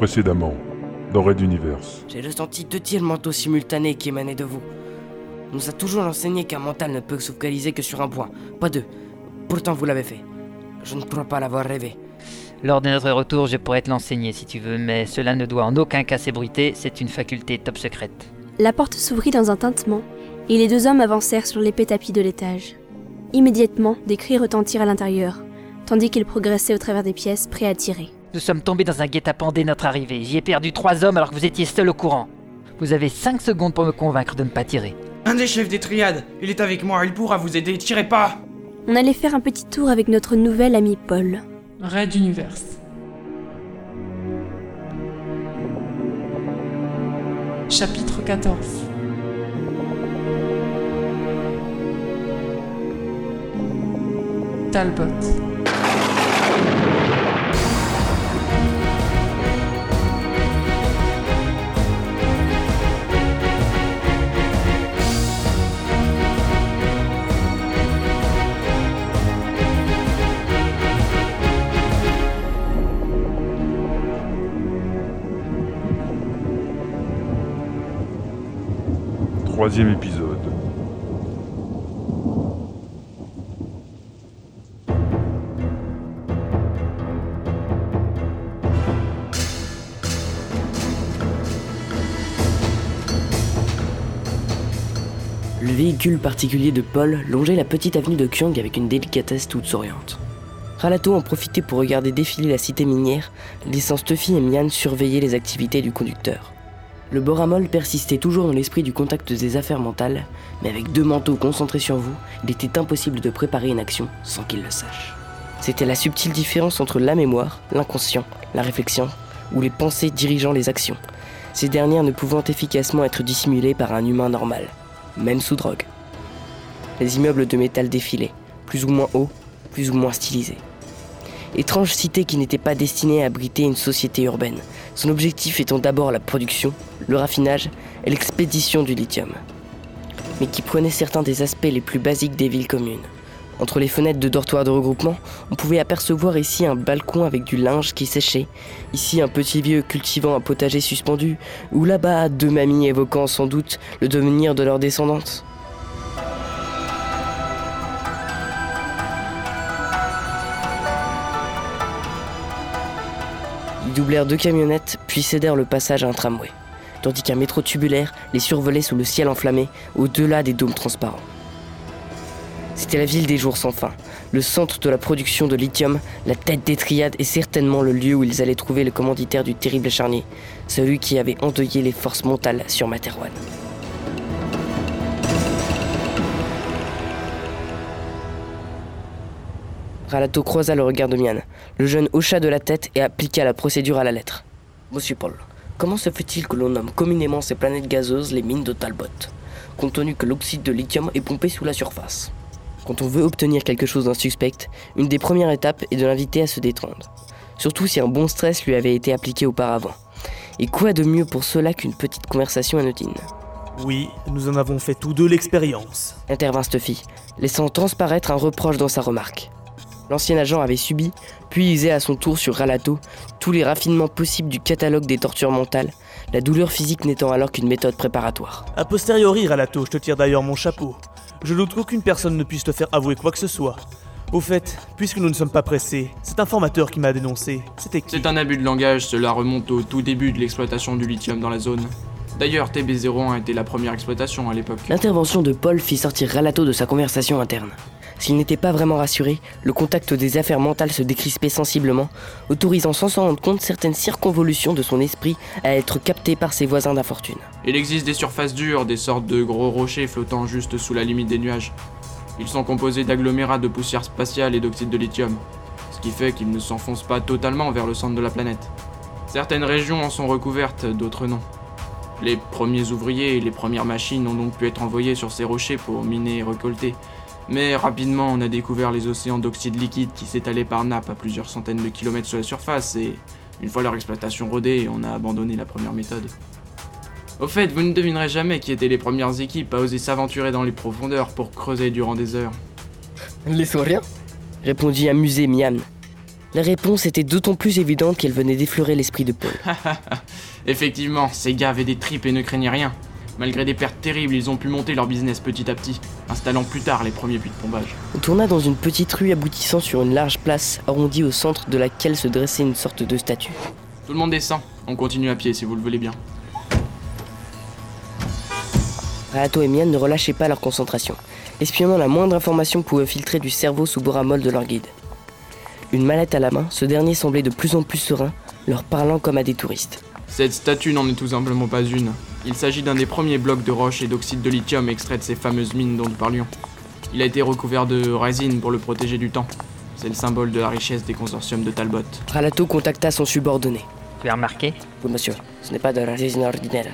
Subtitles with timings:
[0.00, 0.54] Précédemment,
[1.12, 2.06] dans Red Universe.
[2.08, 4.62] J'ai ressenti deux tirs mentaux simultanés qui émanaient de vous.
[5.52, 8.30] On nous a toujours enseigné qu'un mental ne peut se focaliser que sur un point,
[8.60, 8.84] pas deux.
[9.46, 10.24] Pourtant, vous l'avez fait.
[10.84, 11.98] Je ne crois pas l'avoir rêvé.
[12.64, 15.66] Lors de notre retour, je pourrais te l'enseigner si tu veux, mais cela ne doit
[15.66, 18.32] en aucun cas s'ébruiter, c'est une faculté top secrète.
[18.58, 20.00] La porte s'ouvrit dans un tintement,
[20.48, 22.74] et les deux hommes avancèrent sur l'épais tapis de l'étage.
[23.34, 25.44] Immédiatement, des cris retentirent à l'intérieur,
[25.84, 28.08] tandis qu'ils progressaient au travers des pièces, prêts à tirer.
[28.32, 30.22] Nous sommes tombés dans un guet-apens dès notre arrivée.
[30.22, 32.28] J'y ai perdu trois hommes alors que vous étiez seul au courant.
[32.78, 34.94] Vous avez cinq secondes pour me convaincre de ne pas tirer.
[35.24, 38.38] Un des chefs des triades, il est avec moi, il pourra vous aider, tirez pas
[38.86, 41.40] On allait faire un petit tour avec notre nouvel ami Paul.
[41.82, 42.78] Red Universe.
[47.68, 48.56] Chapitre 14
[54.70, 55.04] Talbot.
[79.60, 80.38] Troisième épisode.
[95.60, 99.66] Le véhicule particulier de Paul longeait la petite avenue de Kyong avec une délicatesse toute
[99.66, 100.18] souriante.
[100.78, 103.30] Ralato en profitait pour regarder défiler la cité minière,
[103.70, 106.54] laissant Stuffy et Mian surveiller les activités du conducteur.
[107.12, 110.26] Le boramol persistait toujours dans l'esprit du contact des affaires mentales,
[110.62, 114.44] mais avec deux manteaux concentrés sur vous, il était impossible de préparer une action sans
[114.44, 115.12] qu'il le sache.
[115.60, 119.08] C'était la subtile différence entre la mémoire, l'inconscient, la réflexion,
[119.52, 120.96] ou les pensées dirigeant les actions,
[121.52, 124.68] ces dernières ne pouvant efficacement être dissimulées par un humain normal,
[125.16, 125.82] même sous drogue.
[127.00, 128.32] Les immeubles de métal défilaient,
[128.66, 129.30] plus ou moins hauts,
[129.72, 130.58] plus ou moins stylisés.
[131.56, 134.58] Étrange cité qui n'était pas destinée à abriter une société urbaine,
[134.94, 136.72] son objectif étant d'abord la production,
[137.06, 137.70] le raffinage
[138.04, 139.32] et l'expédition du lithium.
[140.40, 143.00] Mais qui prenait certains des aspects les plus basiques des villes communes.
[143.60, 145.16] Entre les fenêtres de dortoirs de regroupement,
[145.50, 148.46] on pouvait apercevoir ici un balcon avec du linge qui séchait,
[148.94, 151.36] ici un petit vieux cultivant un potager suspendu,
[151.70, 155.44] ou là-bas deux mamies évoquant sans doute le devenir de leurs descendantes.
[163.90, 166.50] Doublèrent deux camionnettes, puis cédèrent le passage à un tramway,
[167.02, 171.20] tandis qu'un métro tubulaire les survolait sous le ciel enflammé, au-delà des dômes transparents.
[172.74, 173.90] C'était la ville des jours sans fin,
[174.32, 178.14] le centre de la production de lithium, la tête des triades et certainement le lieu
[178.14, 180.24] où ils allaient trouver le commanditaire du terrible charnier,
[180.66, 183.30] celui qui avait endeuillé les forces mentales sur Materwan.
[190.10, 191.36] Ralato croisa le regard de Mian.
[191.78, 194.44] Le jeune hocha de la tête et appliqua la procédure à la lettre.
[194.90, 195.34] Monsieur Paul,
[195.78, 199.06] comment se fait-il que l'on nomme communément ces planètes gazeuses les mines de Talbot,
[199.76, 202.32] compte tenu que l'oxyde de lithium est pompé sous la surface?
[202.86, 204.66] Quand on veut obtenir quelque chose d'un suspect,
[204.96, 207.12] une des premières étapes est de l'inviter à se détendre.
[207.56, 209.94] Surtout si un bon stress lui avait été appliqué auparavant.
[210.58, 213.14] Et quoi de mieux pour cela qu'une petite conversation anodine?
[213.84, 216.16] Oui, nous en avons fait tous deux l'expérience.
[216.28, 217.04] intervint Stuffy,
[217.38, 219.52] laissant transparaître un reproche dans sa remarque.
[220.10, 221.12] L'ancien agent avait subi,
[221.50, 222.98] puis usé à son tour sur Ralato,
[223.38, 225.92] tous les raffinements possibles du catalogue des tortures mentales,
[226.32, 228.66] la douleur physique n'étant alors qu'une méthode préparatoire.
[228.76, 230.96] A posteriori, Ralato, je te tire d'ailleurs mon chapeau.
[231.44, 233.76] Je doute qu'aucune personne ne puisse te faire avouer quoi que ce soit.
[234.32, 238.10] Au fait, puisque nous ne sommes pas pressés, cet informateur qui m'a dénoncé, c'était qui
[238.10, 241.50] C'est un abus de langage, cela remonte au tout début de l'exploitation du lithium dans
[241.50, 241.86] la zone.
[242.40, 244.80] D'ailleurs, TB01 était la première exploitation à l'époque.
[244.88, 247.70] L'intervention de Paul fit sortir Ralato de sa conversation interne.
[248.20, 252.10] S'il n'était pas vraiment rassuré, le contact des affaires mentales se décrispait sensiblement,
[252.50, 256.66] autorisant sans s'en rendre compte certaines circonvolutions de son esprit à être captées par ses
[256.66, 257.38] voisins d'infortune.
[257.64, 261.28] Il existe des surfaces dures, des sortes de gros rochers flottant juste sous la limite
[261.28, 261.72] des nuages.
[262.38, 265.34] Ils sont composés d'agglomérats de poussière spatiale et d'oxyde de lithium,
[265.90, 268.70] ce qui fait qu'ils ne s'enfoncent pas totalement vers le centre de la planète.
[269.28, 271.40] Certaines régions en sont recouvertes, d'autres non.
[272.22, 275.78] Les premiers ouvriers et les premières machines ont donc pu être envoyés sur ces rochers
[275.78, 276.94] pour miner et récolter.
[277.48, 281.48] Mais rapidement, on a découvert les océans d'oxyde liquide qui s'étalaient par nappes à plusieurs
[281.48, 283.14] centaines de kilomètres sous la surface et,
[283.62, 286.24] une fois leur exploitation rodée, on a abandonné la première méthode.
[287.40, 290.62] Au fait, vous ne devinerez jamais qui étaient les premières équipes à oser s'aventurer dans
[290.62, 292.52] les profondeurs pour creuser durant des heures.
[293.46, 294.02] Les sauriens
[294.62, 295.76] répondit amusé Mian.
[296.52, 299.52] La réponse était d'autant plus évidente qu'elle venait d'effleurer l'esprit de Paul.
[300.66, 302.92] Effectivement, ces gars avaient des tripes et ne craignaient rien.
[303.38, 305.98] Malgré des pertes terribles, ils ont pu monter leur business petit à petit,
[306.30, 307.94] installant plus tard les premiers puits de pompage.
[308.14, 311.78] On tourna dans une petite rue aboutissant sur une large place arrondie au centre de
[311.78, 313.52] laquelle se dressait une sorte de statue.
[314.06, 316.12] Tout le monde descend, on continue à pied si vous le voulez bien.
[319.32, 321.14] Rahato et Mian ne relâchaient pas leur concentration,
[321.60, 324.86] espionnant la moindre information pouvait filtrer du cerveau sous boramol de leur guide.
[325.92, 328.32] Une mallette à la main, ce dernier semblait de plus en plus serein,
[328.66, 330.02] leur parlant comme à des touristes.
[330.26, 332.12] Cette statue n'en est tout simplement pas une.
[332.46, 335.34] Il s'agit d'un des premiers blocs de roche et d'oxyde de lithium extraits de ces
[335.34, 336.46] fameuses mines dont nous parlions.
[337.12, 339.46] Il a été recouvert de résine pour le protéger du temps.
[339.96, 342.02] C'est le symbole de la richesse des consortiums de Talbot.
[342.32, 343.84] Ralato contacta son subordonné.
[344.22, 344.72] Tu as remarqué
[345.04, 346.86] Oui, monsieur, ce n'est pas de la résine ordinaire.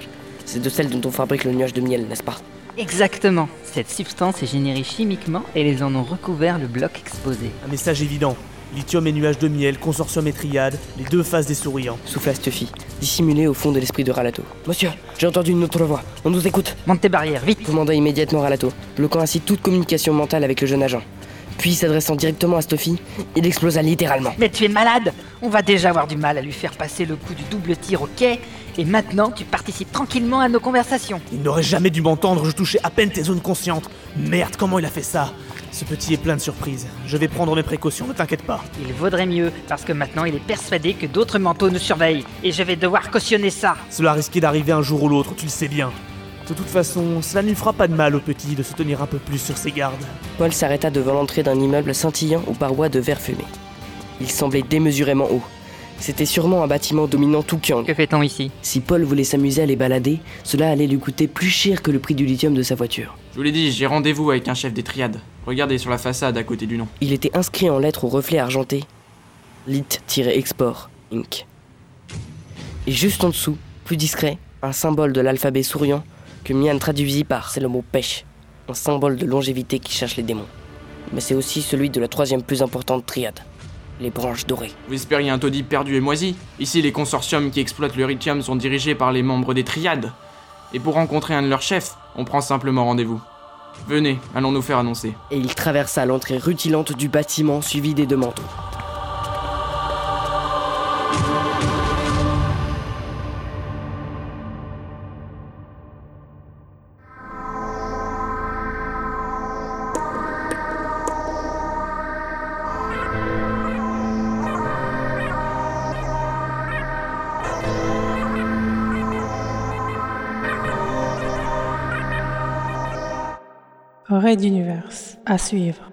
[0.44, 2.37] C'est de celle dont on fabrique le nuage de miel, n'est-ce pas?
[2.76, 3.49] Exactement.
[3.64, 7.50] Cette substance est générée chimiquement et ils en ont recouvert le bloc exposé.
[7.64, 8.37] Un message évident.
[8.76, 11.96] Lithium et nuages de miel, consortium et triade, les deux faces des souriants.
[12.05, 12.70] Souffla Stuffy,
[13.00, 14.43] dissimulé au fond de l'esprit de Ralato.
[14.69, 16.02] Monsieur, j'ai entendu une autre voix.
[16.26, 20.44] On nous écoute Monte tes barrières, vite commanda immédiatement Ralato, bloquant ainsi toute communication mentale
[20.44, 21.00] avec le jeune agent.
[21.56, 22.99] Puis, s'adressant directement à Stuffy,
[23.34, 24.34] il explosa littéralement.
[24.38, 27.17] Mais tu es malade On va déjà avoir du mal à lui faire passer le
[27.17, 28.40] coup du double tir au quai,
[28.76, 31.23] et maintenant tu participes tranquillement à nos conversations.
[31.32, 33.88] Il n'aurait jamais dû m'entendre, je touchais à peine tes zones conscientes.
[34.19, 35.32] Merde, comment il a fait ça?
[35.76, 36.87] Ce petit est plein de surprises.
[37.06, 38.64] Je vais prendre mes précautions, ne t'inquiète pas.
[38.81, 42.50] Il vaudrait mieux, parce que maintenant il est persuadé que d'autres manteaux nous surveillent, et
[42.50, 43.76] je vais devoir cautionner ça.
[43.90, 45.93] Cela risquait d'arriver un jour ou l'autre, tu le sais bien.
[46.49, 49.02] De toute façon, cela ne lui fera pas de mal au petit de se tenir
[49.02, 50.02] un peu plus sur ses gardes.
[50.38, 53.44] Paul s'arrêta devant l'entrée d'un immeuble scintillant aux parois de verre fumé.
[54.23, 55.43] Il semblait démesurément haut.
[55.99, 57.84] C'était sûrement un bâtiment dominant tout Kyang.
[57.84, 58.50] Que fait-on ici?
[58.62, 61.99] Si Paul voulait s'amuser à les balader, cela allait lui coûter plus cher que le
[61.99, 63.19] prix du lithium de sa voiture.
[63.32, 65.20] Je vous l'ai dit, j'ai rendez-vous avec un chef des triades.
[65.46, 66.88] Regardez sur la façade à côté du nom.
[67.00, 68.84] Il était inscrit en lettres au reflet argenté
[69.69, 71.46] Lit-Export Inc.
[72.88, 76.02] Et juste en dessous, plus discret, un symbole de l'alphabet souriant
[76.44, 78.25] que Mian traduisit par c'est le mot pêche,
[78.69, 80.46] un symbole de longévité qui cherche les démons.
[81.12, 83.38] Mais c'est aussi celui de la troisième plus importante triade,
[84.00, 84.72] les branches dorées.
[84.88, 88.56] Vous espériez un taudis perdu et moisi Ici, les consortiums qui exploitent le lithium sont
[88.56, 90.12] dirigés par les membres des triades.
[90.72, 93.20] Et pour rencontrer un de leurs chefs, on prend simplement rendez-vous.
[93.88, 95.14] Venez, allons nous faire annoncer.
[95.31, 98.43] Et il traversa l'entrée rutilante du bâtiment suivi des deux manteaux.
[124.08, 124.88] Raid d'univers
[125.24, 125.90] à suivre.